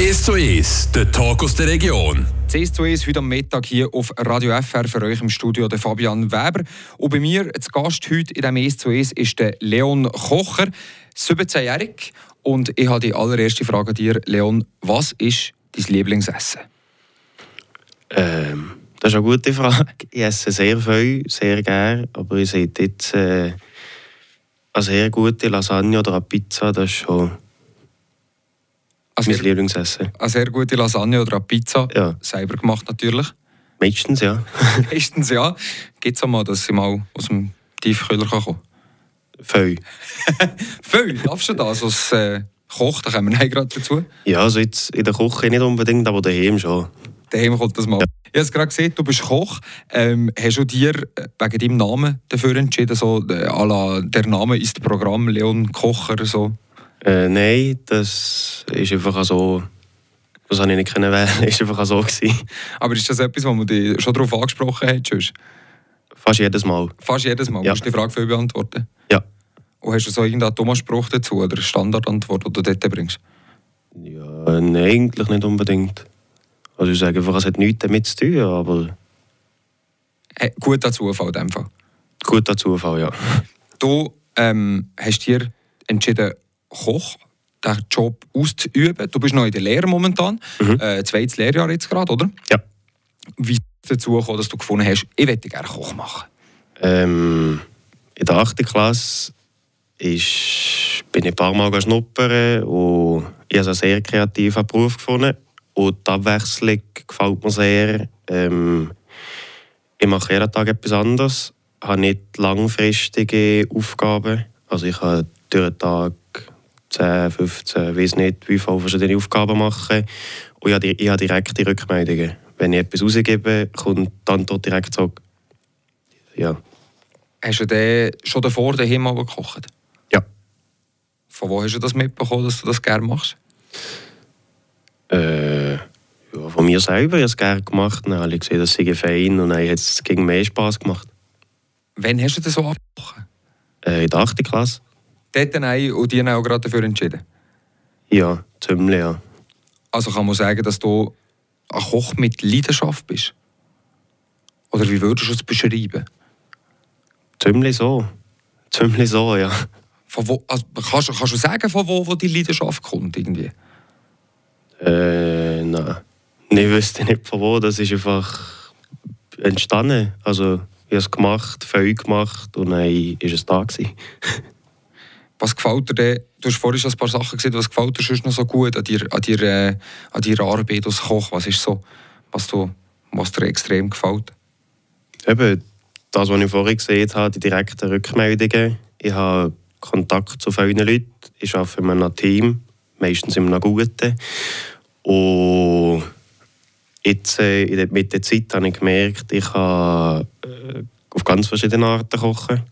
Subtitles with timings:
[0.00, 2.26] 1 zu 1, der Talk aus der Region.
[2.48, 5.78] CS zu 1 heute am Mittag hier auf Radio FR für euch im Studio der
[5.78, 6.62] Fabian Weber.
[6.96, 10.68] Und bei mir zu Gast heute in diesem 1 zu 1 ist der Leon Kocher,
[11.14, 12.14] 17-jährig.
[12.42, 14.64] Und ich habe die allererste Frage an dir, Leon.
[14.80, 16.62] Was ist dein Lieblingsessen?
[18.08, 18.70] Ähm,
[19.00, 19.92] das ist eine gute Frage.
[20.10, 23.52] Ich esse sehr viel, sehr gerne, aber ich sehe jetzt äh,
[24.72, 27.32] eine sehr gute Lasagne oder eine Pizza, das ist schon
[29.14, 30.10] Also, mein Lieblingsessen.
[30.18, 32.16] eine sehr gute Lasagne oder eine Pizza, Ja.
[32.20, 33.26] selber gemacht natürlich.
[33.80, 34.42] Meistens, ja.
[34.92, 35.54] Meistens ja.
[36.00, 38.58] Gibt es auch mal, dass sie mal aus dem Tiefkühler kann kommen
[39.42, 39.78] Viel.
[40.82, 43.00] Viel, darfst du das als äh, Koch?
[43.02, 44.04] Da kommen wir gerade dazu.
[44.26, 46.88] Ja, also jetzt in der Küche nicht unbedingt, aber daheim schon.
[47.30, 48.00] Daheim kommt das mal.
[48.32, 49.58] Ich habe es gerade gesehen, du bist Koch.
[49.90, 54.56] Ähm, hast du dir äh, wegen deinem Namen dafür entschieden, so äh, la, der Name
[54.58, 56.52] ist Programm, Leon Kocher, so?
[57.04, 59.62] Äh, nein, das ist einfach so.
[60.48, 61.28] Das habe ich nicht können wählen.
[61.46, 62.00] Das war einfach so.
[62.00, 62.38] Gewesen.
[62.80, 65.06] Aber ist das etwas, wo man dich schon darauf angesprochen hat?
[65.06, 65.32] sonst?
[66.14, 66.88] Fast jedes Mal.
[66.98, 67.64] Fast jedes Mal.
[67.64, 67.72] Ja.
[67.72, 68.86] Musst du die Frage viel beantworten?
[69.10, 69.22] Ja.
[69.80, 73.18] Und hast du so irgendeinen dummen Spruch dazu oder eine Standardantwort, die du dort bringst?
[74.02, 76.04] Ja, nein, eigentlich nicht unbedingt.
[76.76, 78.96] Also ich sage einfach, es hat nichts damit zu tun, aber
[80.38, 81.66] Hey, guter Zufall in dem Fall.
[82.24, 83.10] guter Zufall, ja.
[83.78, 85.52] Du ähm, hast dir
[85.86, 86.32] entschieden,
[86.70, 87.16] Koch,
[87.64, 89.10] den Job auszuüben.
[89.10, 90.40] Du bist noch in der Lehre momentan.
[90.58, 90.80] Mhm.
[90.80, 92.30] Äh, zweites Lehrjahr jetzt gerade, oder?
[92.48, 92.58] Ja.
[93.36, 96.28] Wie dazu gekommen, dass du gefunden hast, ich möchte gerne Koch machen?
[96.80, 97.60] Ähm,
[98.14, 98.64] in der 8.
[98.64, 99.32] Klasse
[99.98, 105.36] ist, bin ich ein paar Mal schnuppern und ich habe einen sehr kreativen Beruf gefunden.
[105.74, 108.08] Und die Abwechslung gefällt mir sehr.
[108.28, 108.92] Ähm,
[109.98, 114.46] ich mache jeden Tag etwas anderes, habe nicht langfristige Aufgaben.
[114.66, 116.12] Also ich kann durch den Tag
[116.90, 120.04] 10, 15, weiß nicht, wie viele verschiedene Aufgaben machen.
[120.60, 122.36] Und ich habe, ich habe direkte Rückmeldungen.
[122.58, 125.20] Wenn ich etwas rausgebe, kommt die Antwort direkt zurück.
[126.36, 126.56] Ja.
[127.42, 129.66] Hast du denn schon davor daheim mal gekocht?
[130.12, 130.22] Ja.
[131.28, 133.36] Von wo hast du das mitbekommen, dass du das gerne machst?
[135.10, 137.16] Äh, ja, von mir selber.
[137.16, 138.04] Ich habe es gerne gemacht.
[138.04, 141.08] Dann habe ich gesehen, dass sie fein und dann hat es gegen mehr Spass gemacht.
[141.96, 143.22] Wann hast du das so angekocht?
[143.86, 144.44] Äh, in der 8.
[144.44, 144.80] Klasse?
[145.32, 147.22] Dort nein und die auch gerade dafür entschieden.
[148.10, 149.20] Ja, ziemlich, ja.
[149.92, 151.14] Also kann man sagen, dass du
[151.72, 153.34] ein Koch mit Leidenschaft bist?
[154.72, 156.04] Oder wie würdest du es beschreiben?
[157.42, 158.06] Ziemlich so.
[158.70, 159.50] Ziemlich so, ja.
[160.06, 163.16] Von wo, also kannst, du- kannst du sagen, von wo, wo die Leidenschaft kommt?
[163.16, 163.50] Irgendwie?
[164.80, 165.96] Äh, nein.
[166.50, 167.60] Ich wüsste nicht von wo.
[167.60, 168.72] Das ist einfach
[169.42, 170.12] entstanden.
[170.24, 170.54] Also,
[170.86, 173.64] ich habe es gemacht, viel gemacht und dann war es da.
[175.40, 176.20] Was gefällt dir denn?
[176.40, 178.76] Du hast vorhin schon ein paar Sachen gesehen, was gefällt dir sonst noch so gut
[178.76, 179.76] an dir, an dir, äh,
[180.12, 181.32] an deiner Arbeit als Koch?
[181.32, 181.82] Was ist so,
[182.30, 182.70] was, du,
[183.12, 184.32] was dir extrem gefällt?
[185.26, 185.64] Eben,
[186.10, 188.76] das, was ich vorhin gesehen habe, die direkten Rückmeldungen.
[189.00, 191.10] Ich habe Kontakt zu vielen Leuten.
[191.38, 192.60] Ich arbeite in einem Team,
[192.98, 194.16] meistens in einem guten.
[195.02, 196.02] Und
[197.02, 202.20] jetzt, äh, mit der Zeit habe ich gemerkt, ich kann äh, auf ganz verschiedene Arten
[202.20, 202.62] kochen.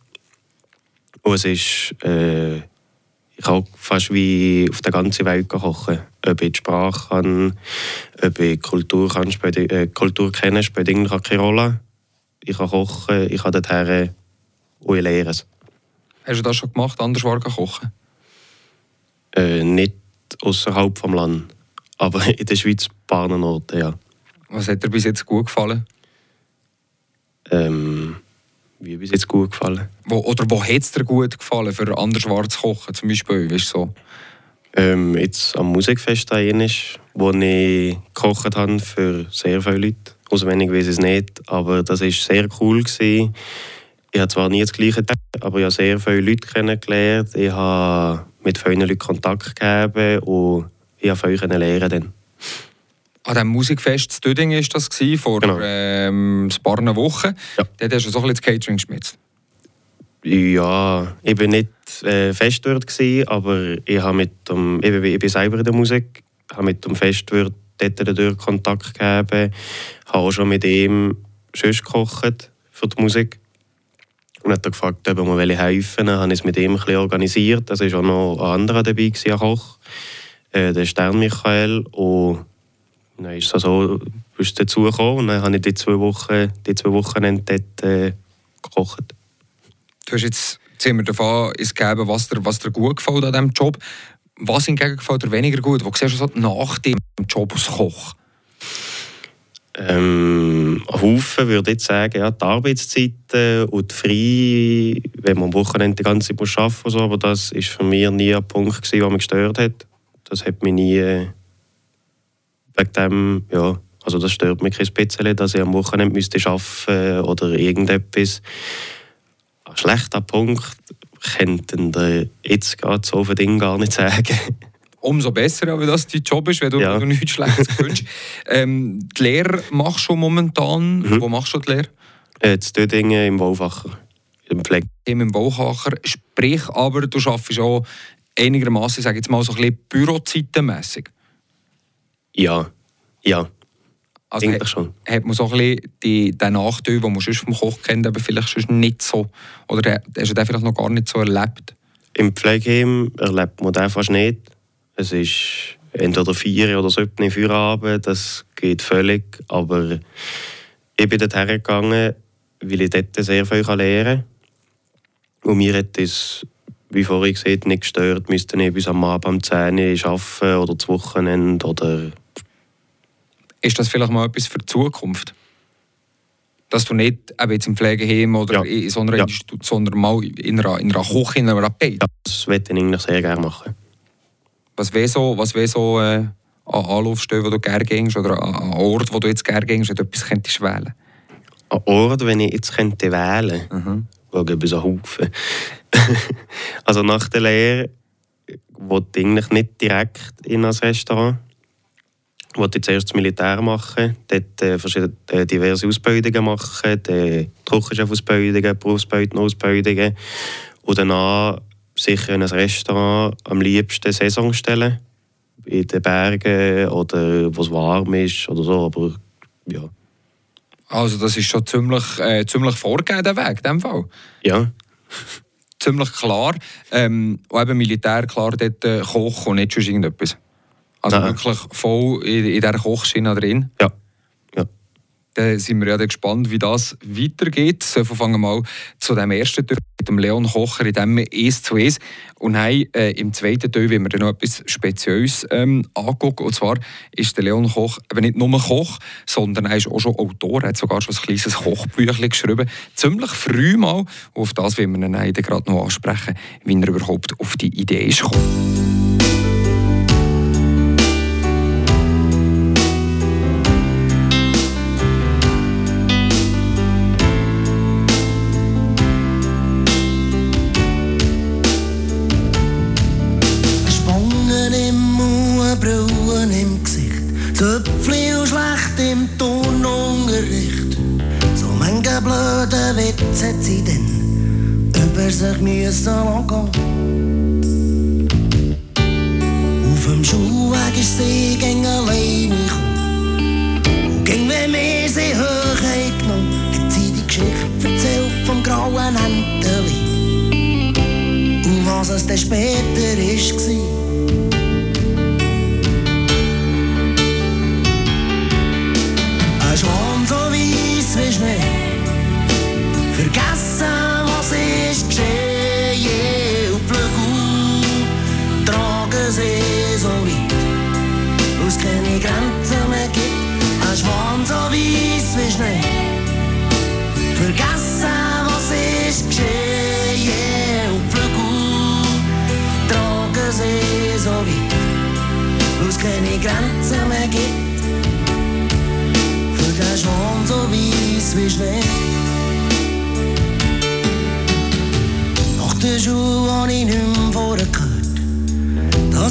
[1.28, 5.98] Und es ist, äh, ich kann fast wie auf der ganzen Welt kochen.
[6.26, 7.58] Ob ich die Sprache kann,
[8.22, 11.80] ob ich die Kultur, kann, spielt, äh, Kultur kenne, spielt eigentlich keine Rolle.
[12.42, 14.14] Ich kann kochen, ich kann dorthin
[14.80, 15.46] und ich lehre es.
[16.24, 17.92] Hast du das schon gemacht, anders war kochen?
[19.36, 19.96] Äh, nicht
[20.40, 21.54] außerhalb vom Land,
[21.98, 23.92] aber in der Schweiz ein paar Orten, ja.
[24.48, 25.84] Was hat dir bis jetzt gut gefallen?
[27.50, 28.16] Ähm,
[28.80, 29.88] wie bis jetzt gut gefallen.
[30.06, 32.94] Wo, oder wo hat es dir gut gefallen, für anders war zu kochen?
[32.94, 33.92] Zum Beispiel, weißt so.
[34.76, 40.12] Ähm, jetzt am Musikfest ist, wo ich gekocht habe für sehr viele Leute.
[40.30, 42.82] Auswendig weiß ich es nicht, aber das war sehr cool.
[42.82, 43.34] Gewesen.
[44.12, 47.34] Ich habe zwar nie das Gleiche gedacht, aber ich habe sehr viele Leute kennengelernt.
[47.34, 50.66] Ich habe mit vielen Leuten Kontakt gegeben und
[50.98, 52.17] ich habe von euch lernen.
[53.28, 55.58] An diesem Musikfest in Döding war das, gewesen, vor Genau.
[55.60, 57.34] ähm, ein paar Wochen.
[57.58, 57.64] Ja.
[57.76, 59.18] Dort hast du so ein bisschen das Catering geschmitzt.
[60.24, 61.68] Ja, ich bin nicht
[62.04, 65.64] äh, fest dort gewesen, aber ich habe mit dem, ich bin, ich bin selber in
[65.64, 66.22] der Musik,
[66.52, 69.52] habe mit dem Festwirt dort dadurch Kontakt gegeben,
[70.06, 71.18] habe auch schon mit ihm
[71.54, 73.38] sonst gekocht für die Musik
[74.42, 76.06] und hat er gefragt, ob er mir helfen will.
[76.06, 77.68] Dann habe ich es mit ihm ein bisschen organisiert.
[77.68, 79.78] Es war auch noch ein anderer dabei, ein Koch,
[80.52, 82.46] äh, der Stern Michael und
[83.24, 84.00] dann ist es so,
[84.38, 88.12] ist dazu gekommen und dann habe ich die zwei Wochen, die zwei Wochen dort äh,
[88.62, 89.14] gekocht.
[90.06, 93.50] Du hast jetzt ziemlich davon ins gegeben, was dir, was dir gut gefällt an diesem
[93.50, 93.78] Job.
[94.40, 95.84] Was hingegen gefällt dir weniger gut?
[95.84, 96.96] Wo siehst du so nach dem
[97.28, 98.14] Job als Koch?
[99.80, 105.96] Ähm, Haufen würde ich sagen, ja, die Arbeitszeiten und die Frei, wenn man am Wochenende
[105.96, 108.82] die ganze Zeit muss arbeiten muss, so, aber das war für mich nie ein Punkt,
[108.82, 109.86] gewesen, der mich gestört hat.
[110.24, 111.26] Das hat mich nie äh,
[112.78, 117.24] wegen dem, ja, also das stört mich ein bisschen, dass ich am Wochenende müsste arbeiten
[117.26, 118.40] oder irgendetwas.
[119.64, 120.64] Ein schlechter Punkt
[121.36, 124.38] könnten ihr jetzt gerade so für Dinge gar nicht sagen.
[125.00, 126.98] Umso besser, weil das dein Job ist, wenn du, Ja.
[126.98, 128.04] du nichts Schlechtes wünschst.
[128.46, 131.00] ähm, die Lehre machst du momentan.
[131.00, 131.20] Mhm.
[131.20, 131.88] Wo machst du die Lehre?
[132.40, 133.98] Äh, zu Dödingen im Wolfacher,
[134.48, 134.86] im Pflege.
[135.04, 135.92] Im Bauhacher.
[136.04, 137.84] Sprich aber, du arbeitest auch
[138.38, 141.10] einigermaßen, sage jetzt mal, so ein bisschen bürozeitenmässig.
[142.38, 142.70] Ja,
[143.24, 143.48] ja,
[144.30, 144.94] Also eigentlich hat, schon.
[145.06, 148.20] hat man so ein bisschen die, den Nachteil, den man sonst vom Koch kennt, aber
[148.20, 149.28] vielleicht sonst nicht so.
[149.68, 151.74] Oder hast du den vielleicht noch gar nicht so erlebt?
[152.14, 154.38] Im Pflegeheim erlebt man das fast nicht.
[154.94, 159.24] Es ist entweder vier oder sieben Feierabend, das geht völlig.
[159.48, 159.98] Aber
[160.96, 162.14] ich bin dort hergegangen,
[162.60, 164.24] weil ich dort sehr viel lernen
[165.42, 165.50] kann.
[165.50, 166.46] Und mir hat es,
[166.90, 170.74] wie vorhin gesagt, nicht gestört, müsste ich bis am Abend um 10 Uhr arbeiten oder
[170.74, 172.10] das Wochenende oder
[173.60, 175.34] Ist das vielleicht mal etwas für die Zukunft?
[176.70, 178.62] Dass du nicht eben jetzt im Pflegeheim oder Ja.
[178.64, 179.24] in so einer Ja.
[179.24, 182.02] Institution, sondern mal in einer, in einer Küche, in einer Bett.
[182.24, 183.74] das möchte ich eigentlich sehr gerne machen.
[184.76, 186.26] Was wäre so, was wär so äh,
[186.66, 189.96] an Anlaufstellen, wo du gerne gehst oder an Ort, wo du jetzt gerne gehst, wenn
[189.96, 190.92] du etwas könntest wählen?
[191.70, 194.06] An Ort, wenn ich jetzt könnte wählen könnte, Mhm.
[194.30, 195.30] Schauen wir so Haufen.
[196.84, 197.90] also nach der Lehre
[198.76, 201.38] wollte ich eigentlich nicht direkt in ein Restaurant.
[202.52, 208.78] Ich wollte zuerst das Militär machen, dort äh, verschiedene, äh, diverse Ausbildungen machen, die Trockenchef-Ausbildungen,
[208.78, 210.16] Berufsbildner-Ausbildungen
[210.82, 211.60] und danach
[211.94, 215.00] sicher in ein Restaurant am liebsten Saison stellen.
[215.66, 219.14] In den Bergen oder wo es warm ist oder so, aber
[219.66, 219.88] ja.
[220.88, 224.04] Also das ist schon ziemlich, äh, ziemlich vorgegeben, der Weg, in dem Fall.
[224.42, 224.72] Ja,
[225.78, 226.54] Ziemlich klar.
[226.90, 230.36] Ähm, und eben Militär, klar, dort äh, Koch und nicht schon irgendetwas.
[231.08, 231.34] Also Nein.
[231.34, 233.70] wirklich voll in, in dieser Kochschiene drin.
[233.80, 233.90] ja,
[234.56, 234.64] ja.
[235.34, 237.82] Dann sind wir ja dann gespannt, wie das weitergeht.
[237.82, 238.62] So, fangen wir mal
[238.98, 241.98] zu dem ersten Teil mit dem Leon Kocher in dem «Es zu Es».
[242.38, 246.44] Und haben, äh, im zweiten Teil wollen wir dann noch etwas Spezielles ähm, angucken.
[246.44, 246.76] Und zwar
[247.12, 250.62] ist der Leon Koch eben nicht nur Koch, sondern er ist auch schon Autor.
[250.62, 252.68] Er hat sogar schon ein kleines Kochbüchlein geschrieben.
[252.94, 254.04] Ziemlich früh mal.
[254.34, 257.80] Und auf das wollen wir ihn dann gerade noch ansprechen, wie er überhaupt auf die
[257.80, 258.87] Idee ist gekommen.
[277.58, 280.96] Zöpfli und schlecht im Turnunterricht.
[281.56, 286.46] So manche blöde Witze hat sie denn über sich müssen lassen
[289.90, 293.82] Auf dem Schulweg ist sie gegen alleine gekommen.
[294.06, 299.16] Und ging, wenn wir sie hoch haben genommen, hat sie die Geschichte erzählt vom grauen
[299.16, 299.98] Enteli.
[301.64, 304.07] Und was es dann später ist, war.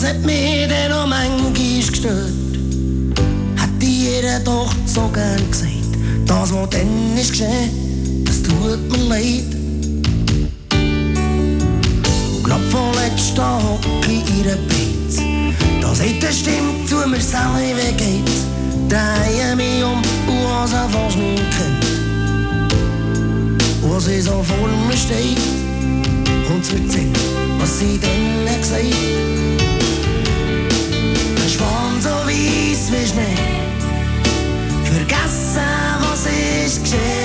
[0.08, 2.32] Hat mich dann noch manchmal gestört.
[3.56, 5.74] Hätte jeder doch so gern gesagt.
[6.26, 9.44] Das, was dann ist geschehen, das tut mir leid.
[12.44, 15.18] Grad vorletzt da hock ich in ihrer Beiz.
[15.82, 18.46] Da sagt eine Stimme zu mir selber, wie geht's?
[18.88, 21.86] Drehe mich um und was er fast nicht kennt.
[23.84, 25.42] Und sie so vor mir steht
[26.50, 27.18] und erzählt,
[27.60, 29.47] was sie denn hat gesagt.
[32.92, 33.36] Weiss wie Schnee.
[34.84, 35.62] Vergessen,
[36.02, 37.17] was ist geschehen.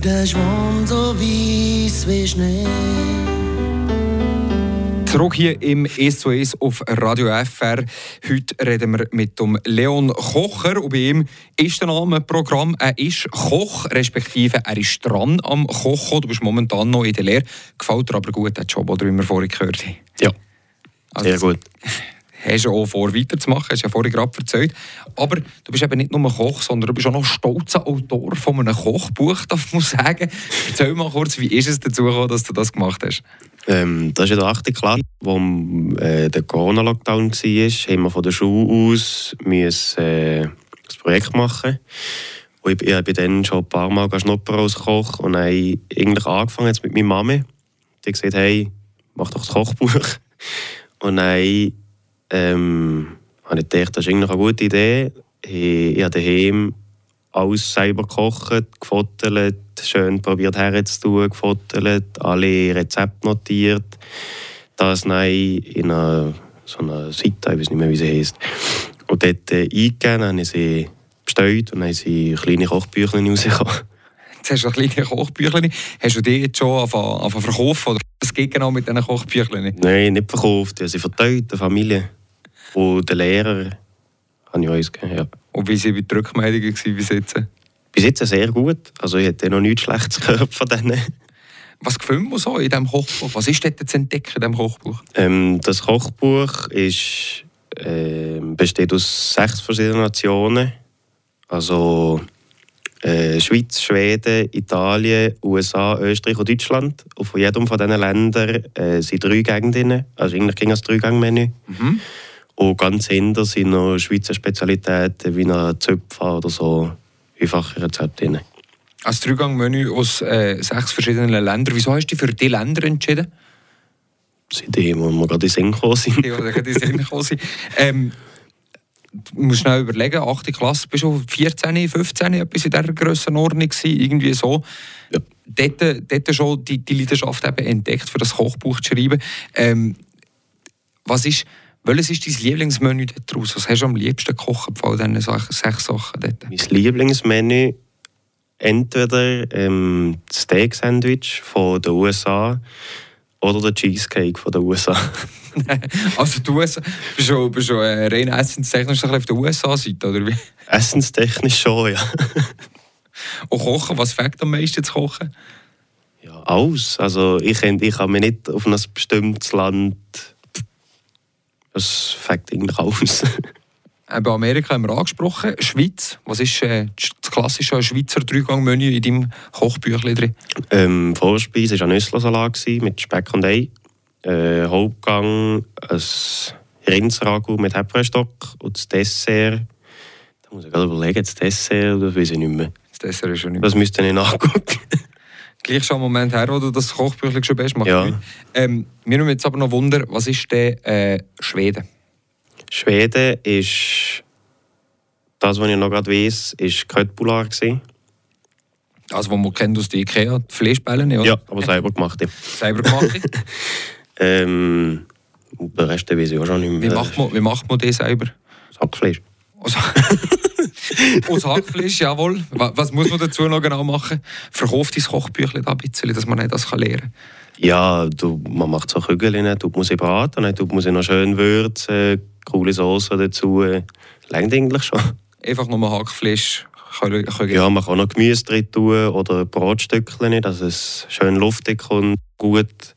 [0.00, 2.64] Für den Schwarm so weiss wie Schnee.
[5.04, 7.84] Zurück hier im S2S auf Radio FR.
[8.26, 10.82] Heute reden wir mit dem Leon Kocher.
[10.82, 12.74] Und bei ihm ist der Name Programm.
[12.78, 16.22] Er ist Koch, respektive er ist dran am Kochen.
[16.22, 17.44] Du bist momentan noch in der Lehre.
[17.76, 19.96] Gefällt dir aber gut, der Job, den wir vorhin gehört haben.
[20.18, 20.30] Ja,
[21.12, 21.58] Also, sehr gut.
[22.44, 24.74] Hast du auch vor, weiterzumachen, hast ja vorhin gerade erzählt.
[25.16, 28.60] Aber du bist eben nicht nur Koch, sondern du bist auch noch stolzer Autor von
[28.60, 30.30] einem Kochbuch, darf man sagen.
[30.68, 33.22] Erzähl mal kurz, wie ist es dazu gekommen, dass du das gemacht hast?
[33.66, 34.74] Ähm, das ist in der 8.
[34.74, 35.38] Klasse, wo
[35.98, 40.48] äh, der Corona-Lockdown war, haben wir von der Schule aus müssen, äh,
[40.86, 41.78] das Projekt machen.
[42.62, 46.26] Und ich, ich bin dann schon ein paar Mal schnuppern als Koch und habe eigentlich
[46.26, 47.32] angefangen jetzt mit meiner Mama.
[47.34, 48.70] Die hat gesagt, hey,
[49.14, 50.18] mach doch das Kochbuch.
[51.00, 51.72] Und dann
[52.30, 55.12] ähm, habe ich gedacht, das ist eigentlich eine gute Idee.
[55.42, 56.74] Ich, ich habe daheim
[57.32, 63.98] alles selber gekocht, gefottelt, schön probiert herzutun, gefottelt, alle Rezepte notiert.
[64.76, 66.34] Das dann in einer,
[66.64, 68.36] so einer Seite, ich weiß nicht mehr, wie sie heisst.
[69.08, 70.88] Und dort äh, eingegeben, habe ich sie
[71.24, 73.74] bestellt und dann sind kleine Kochbüchlein rausgekommen.
[74.36, 75.70] Jetzt hast du ein kleines Kochbüchlein.
[76.00, 77.90] Hast du die jetzt schon angefangen angefangen zu verkaufen?
[77.90, 79.74] Oder was geht genau mit diesen Kochbüchlein?
[79.78, 82.08] Nein, nicht verkauft, ich habe sie verteilt, der Familie.
[82.74, 83.70] Und der Lehrer
[84.52, 85.26] habe ich uns gegeben, ja.
[85.52, 87.34] Und wie waren die Rückmeldungen bis jetzt?
[87.92, 88.92] Bis jetzt sehr gut.
[89.00, 91.00] Also ich hätte noch nichts Schlechtes gehört von denen.
[91.80, 93.30] Was gefällt mir so in diesem Kochbuch?
[93.32, 95.02] Was ist dort zu entdecken in diesem Kochbuch?
[95.14, 97.44] Ähm, das Kochbuch ist,
[97.78, 100.72] ähm, besteht aus sechs verschiedenen Nationen.
[101.48, 102.20] Also
[103.02, 107.04] äh, Schweiz, Schweden, Italien, USA, Österreich und Deutschland.
[107.16, 110.04] Und von jedem von diesen Ländern äh, sind drei Gänge drin.
[110.16, 111.48] Also eigentlich ging es Drei-Gang-Menü.
[112.60, 116.92] Und ganz hinter sind noch Schweizer Spezialitäten wie ein Zöpfer oder so
[117.40, 118.40] einfache Rezepte drin.
[119.02, 121.74] Als Dreigang-Menü aus äh, sechs verschiedenen Ländern.
[121.74, 123.32] Wieso hast du dich für diese Länder entschieden?
[124.68, 126.18] Die, wo wir gerade in Sinn gekommen sind.
[126.18, 127.40] Die, die gerade in Sinn gekommen sind.
[127.78, 128.12] Ähm,
[129.10, 130.52] du musst schnell überlegen, 8.
[130.52, 134.62] Klasse, bist du 14, 15, etwas in dieser Grössenordnung gewesen, irgendwie so.
[135.10, 135.20] Ja.
[135.46, 135.80] Dort,
[136.12, 139.18] dort schon die, die Leidenschaft eben entdeckt, für das Kochbuch zu schreiben.
[139.54, 139.96] Ähm,
[141.06, 141.46] was ist,
[141.84, 143.56] welches ist dein Lieblingsmenü daraus?
[143.56, 146.44] Was hast du am liebsten gekocht von all diesen Sachen- sechs Sachen dort?
[146.48, 147.74] Mein Lieblingsmenü
[148.58, 152.60] entweder ähm, das Steak-Sandwich von den USA
[153.40, 154.94] oder der Cheesecake von den USA.
[156.16, 156.80] also du bist
[157.18, 160.36] schon, bist schon äh, rein essenstechnisch auf der USA-Seite, oder wie?
[160.66, 162.00] Essenstechnisch schon, ja.
[163.48, 165.34] Und kochen, was fängt am meisten zu kochen?
[166.22, 166.98] ja alles.
[166.98, 169.96] Also ich, ich kann mich nicht auf ein bestimmtes Land...
[171.72, 173.22] Das fängt eigentlich aus.
[174.12, 175.54] Eben Amerika haben wir angesprochen.
[175.60, 180.34] Schweiz, was ist äh, das klassische Schweizer Dreigang-Menü in deinem Kochbüchlein drin?
[180.70, 183.68] ähm, Vorspeise war ein Nüsslersalat mit Speck und Ei.
[184.22, 186.02] Äh, Hauptgang ein
[186.86, 189.62] Rindsragout mit Heprenstock und das Dessert...
[190.42, 192.72] Da muss ich gerade überlegen, das Dessert, das weiß ich nicht mehr.
[192.90, 193.70] Das Dessert ist schon nicht mehr.
[193.70, 194.80] Das müsste ich nachgucken.
[195.62, 197.76] Gleich schon einen Moment her, wo du das Kochbüchlein schon bist.
[197.84, 198.18] Ja.
[198.54, 201.86] Ähm, mir nimmt jetzt aber noch Wunder, was ist denn äh, Schweden?
[202.70, 204.24] Schweden ist...
[205.38, 207.48] Das, was ich noch gerade weiss, ist Köttbullar.
[209.12, 211.24] Also, was man kennt aus der Ikea, die Fleischbälle, oder?
[211.24, 212.20] Ja, aber selber gemacht.
[212.58, 213.20] Selber gemacht.
[214.22, 215.06] Ähm,
[215.58, 216.82] den Rest weiß ich auch schon nicht mehr.
[216.82, 218.26] Wie macht man, wie macht man das selber?
[218.78, 219.22] Hackfleisch.
[219.58, 219.74] Aus,
[221.28, 222.42] aus Hackfleisch, jawohl.
[222.50, 224.20] Wa- Was muss man dazu noch genau machen?
[224.50, 227.12] Verkauft dein Kochbüchlein da ein bisschen, dass man nicht das kann lernen kann?
[227.58, 231.36] Ja, du, man macht so Kügeln, tut man sie braten, tut man sie noch schön
[231.36, 233.62] würzen, coole Soße dazu.
[234.28, 235.00] Längt eigentlich schon.
[235.44, 236.66] Einfach nur Hackfleisch
[236.98, 241.78] können, können Ja, man kann noch Gemüse drin tun oder Brotstückchen, dass es schön luftig
[241.82, 242.94] kommt, gut.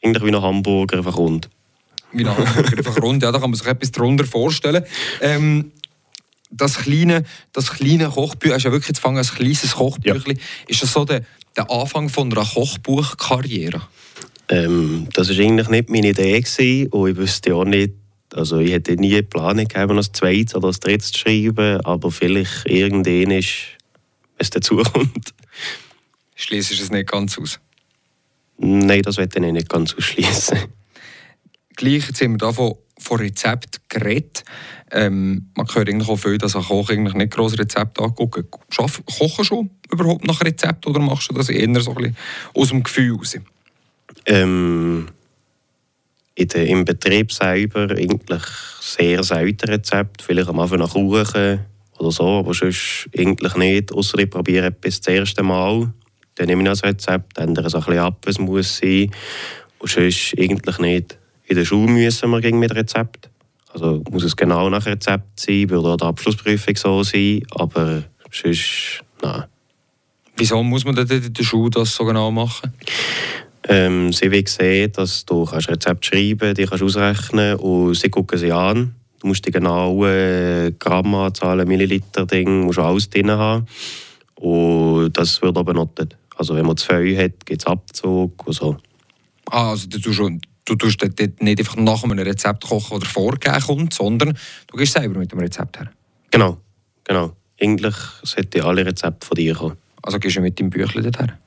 [0.00, 1.48] Irgendwie wie ein Hamburger, einfach rund.
[2.12, 3.22] wie ein Hamburger, einfach rund.
[3.22, 4.84] Ja, da kann man sich etwas darunter vorstellen.
[5.20, 5.72] Ähm,
[6.50, 10.38] das kleine, das kleine Kochbuch, hast ja wirklich jetzt fangen als kleines Kochbüchlein.
[10.66, 11.24] Ist das so der,
[11.56, 13.82] der Anfang von einer Kochbuchkarriere?
[14.48, 17.92] Ähm, das war eigentlich nicht meine Idee gewesen, und ich wüsste auch nicht,
[18.34, 22.10] also ich hätte nie Planung gegeben, noch ein zweites oder ein drittes zu schreiben, aber
[22.10, 23.48] vielleicht irgendwann ist,
[24.36, 25.34] wenn es dazu kommt.
[26.34, 27.60] Schließlich ist es nicht ganz aus.
[28.58, 30.58] Nein, das werde ich nicht ganz ausschließen.
[31.76, 32.52] Gleich jetzt haben wir da
[32.98, 34.44] von, Rezept geredet.
[34.90, 38.46] Ähm, man hört eigentlich auch viel, dass ein Koch eigentlich nicht groß Rezept angucken.
[38.70, 41.94] Schaff, kochen schon überhaupt nach Rezept oder machst du das eher so
[42.54, 43.38] aus dem Gefühl raus?
[44.26, 45.08] Ähm,
[46.38, 48.42] in der, Im Betrieb selber eigentlich
[48.80, 50.22] sehr selten Rezept.
[50.22, 51.64] Vielleicht am Anfang nach Kuchen
[51.98, 53.92] oder so, aber sonst eigentlich nicht.
[53.92, 55.92] Außer ich probiere etwas das erste Mal.
[56.36, 59.10] Dann nehme ich das Rezept, ändere es ein bisschen ab, was muss sein.
[59.80, 61.17] Und sonst eigentlich nicht.
[61.48, 63.30] In der Schule müssen wir gegen mit Rezept.
[63.72, 67.42] Also muss es genau nach Rezept sein, würde auch die Abschlussprüfung so sein.
[67.50, 69.44] Aber sonst, nein.
[70.36, 72.72] Wieso muss man denn in der Schule das so genau machen?
[73.66, 78.38] Ähm, sie will sehen, dass du kannst Rezept schreiben die kannst ausrechnen und sie gucken
[78.38, 78.94] sie an.
[79.20, 83.66] Du musst die genauen Grammanzahlen, Milliliter Ding, musst alles drin haben.
[84.36, 86.16] Und das wird auch benotet.
[86.36, 88.76] Also wenn man zu viel hat, gibt es Abzug und so.
[89.50, 93.60] Ah, also du, schon- du tust dort nicht einfach nach einem Rezept kochen oder vorgegeben
[93.60, 95.90] kommt, sondern du gehst selber mit dem Rezept her.
[96.30, 96.58] Genau,
[97.04, 97.34] genau.
[97.60, 99.76] Eigentlich sollten alle Rezepte von dir kommen.
[100.02, 101.38] Also gehst du mit deinem Büchlein dort her.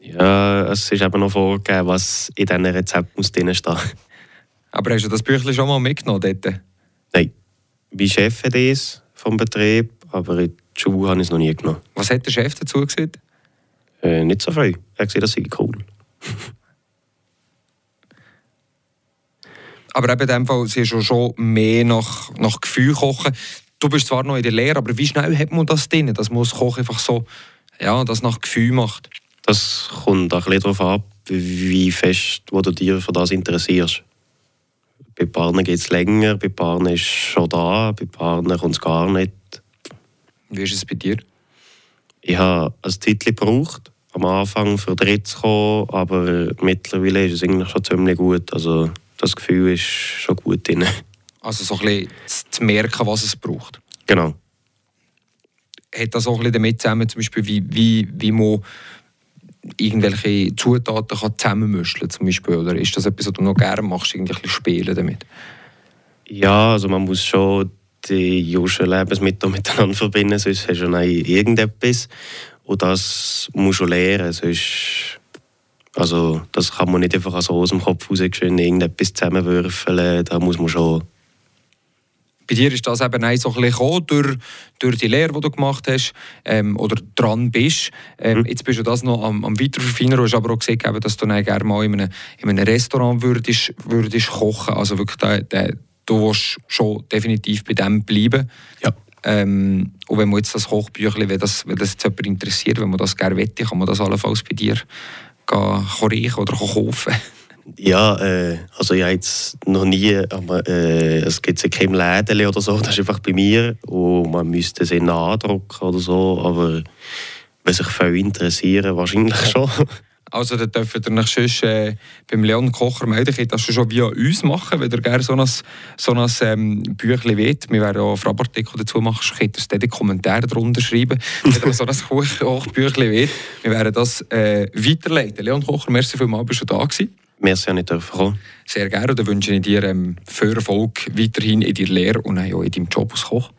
[0.00, 3.76] Ja, es ist eben noch vorgegeben, was in diesen Rezept muss drin stehen.
[4.72, 6.60] Aber hast du das Büchlein schon mal mitgenommen dort?
[7.14, 7.32] Nein,
[7.90, 11.54] wie Chef hat es vom Betrieb, aber in die Schule habe ich es noch nie
[11.54, 11.80] genommen.
[11.94, 13.18] Was hat der Chef dazu gesagt?
[14.02, 14.72] Äh, nicht so viel.
[14.96, 15.84] Er hat gesagt, das sei cool.
[19.94, 23.32] Aber eben in dem Fall, sie ist schon, schon mehr nach, nach Gefühl kochen.
[23.78, 26.30] Du bist zwar noch in der Lehre, aber wie schnell hat man das drin, dass
[26.30, 27.24] man das Kochen einfach so,
[27.80, 29.10] ja, das nach Gefühl macht?
[29.44, 34.02] Das kommt auch ein bisschen darauf ab, wie fest wo du dich für das interessierst.
[35.18, 38.80] Bei Paaren geht es länger, bei Paaren ist es schon da, bei Paaren kommt es
[38.80, 39.32] gar nicht.
[40.48, 41.16] Wie ist es bei dir?
[42.20, 47.42] Ich habe ein Zeit gebraucht, am Anfang für drin zu kommen, aber mittlerweile ist es
[47.42, 48.52] eigentlich schon ziemlich gut.
[48.52, 48.90] Also
[49.22, 50.84] das Gefühl ist schon gut drin.
[51.40, 52.08] Also so ein bisschen
[52.50, 53.80] zu- merken, was es braucht.
[54.06, 54.34] Genau.
[55.94, 58.62] Hat das auch ein bisschen damit zusammen, zum Beispiel, wie, wie, wie man
[59.76, 62.56] irgendwelche Zutaten kann zusammenmischen zum Beispiel?
[62.56, 65.24] Oder ist das etwas, was du noch gerne machst, irgendwie ein bisschen spielen damit?
[66.28, 67.70] Ja, also man muss schon
[68.08, 72.08] die jüdischen Lebensmittel miteinander verbinden, sonst hast du noch irgendetwas.
[72.64, 75.20] Und das musst du lernen, sonst...
[75.94, 80.38] Also das kann man nicht einfach so aus dem Kopf raus schön irgendetwas zusammenwürfeln, da
[80.38, 81.04] muss man schon...
[82.48, 84.36] Bei dir ist das eben auch so ein bisschen gekommen, durch,
[84.80, 86.12] durch die Lehre, die du gemacht hast
[86.44, 87.92] ähm, oder dran bist.
[88.18, 90.16] Ähm, Jetzt bist du das noch am, am Weiterverfeinern.
[90.16, 92.64] Du hast aber auch gesehen, eben, dass du dann gerne mal in einem, in einem
[92.64, 94.74] Restaurant würdest, würdest kochen.
[94.74, 95.68] Also wirklich, da, da,
[96.04, 98.50] du willst schon definitiv bei dem bleiben.
[98.82, 98.92] Ja.
[99.22, 102.90] Ähm, und wenn man jetzt das Kochbüchlein, wenn das, wenn das jetzt jemand interessiert, wenn
[102.90, 104.76] man das gerne wette, kann man das allenfalls bei dir
[105.56, 107.14] reichen oder kaufen.
[107.76, 112.46] Ja, äh, also ich habe jetzt noch nie, aber, äh, es gibt ja kein Läden
[112.46, 116.42] oder so, das ist einfach bei mir und man müsste es in andrucken oder so,
[116.44, 116.82] aber
[117.64, 119.70] wenn sich viele interessieren, wahrscheinlich schon.
[120.32, 121.94] Also dann dürft ihr euch sonst äh,
[122.30, 125.46] beim Leon Kocher melden, könnt das schon via uns machen, wenn ihr gerne so ein,
[125.96, 127.70] so ein ähm, Büchlein wollt.
[127.70, 131.18] Wir werden auch Frabartikel dazu machen, könnt ihr es dann in die Kommentare darunter schreiben,
[131.44, 133.30] wenn ihr so ein Koch- Kochbüchlein wollt.
[133.62, 135.44] Wir werden das äh, weiterleiten.
[135.44, 137.14] Leon Kocher, merci vielmals, bist du da gewesen.
[137.40, 138.38] Merci an nicht dürfen kommen.
[138.66, 142.38] Sehr gerne und dann wünsche ich dir ähm, viel Erfolg weiterhin in deiner Lehre und
[142.38, 143.50] auch in deinem Job als Koch.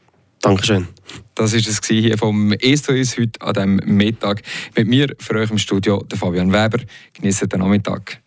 [0.41, 0.88] Dankeschön.
[1.35, 4.41] Das war es hier vom «Es zu uns» heute an diesem Mittag.
[4.75, 6.83] Mit mir für euch im Studio, der Fabian Weber.
[7.13, 8.11] Genießt den Nachmittag.
[8.11, 8.23] Ciao.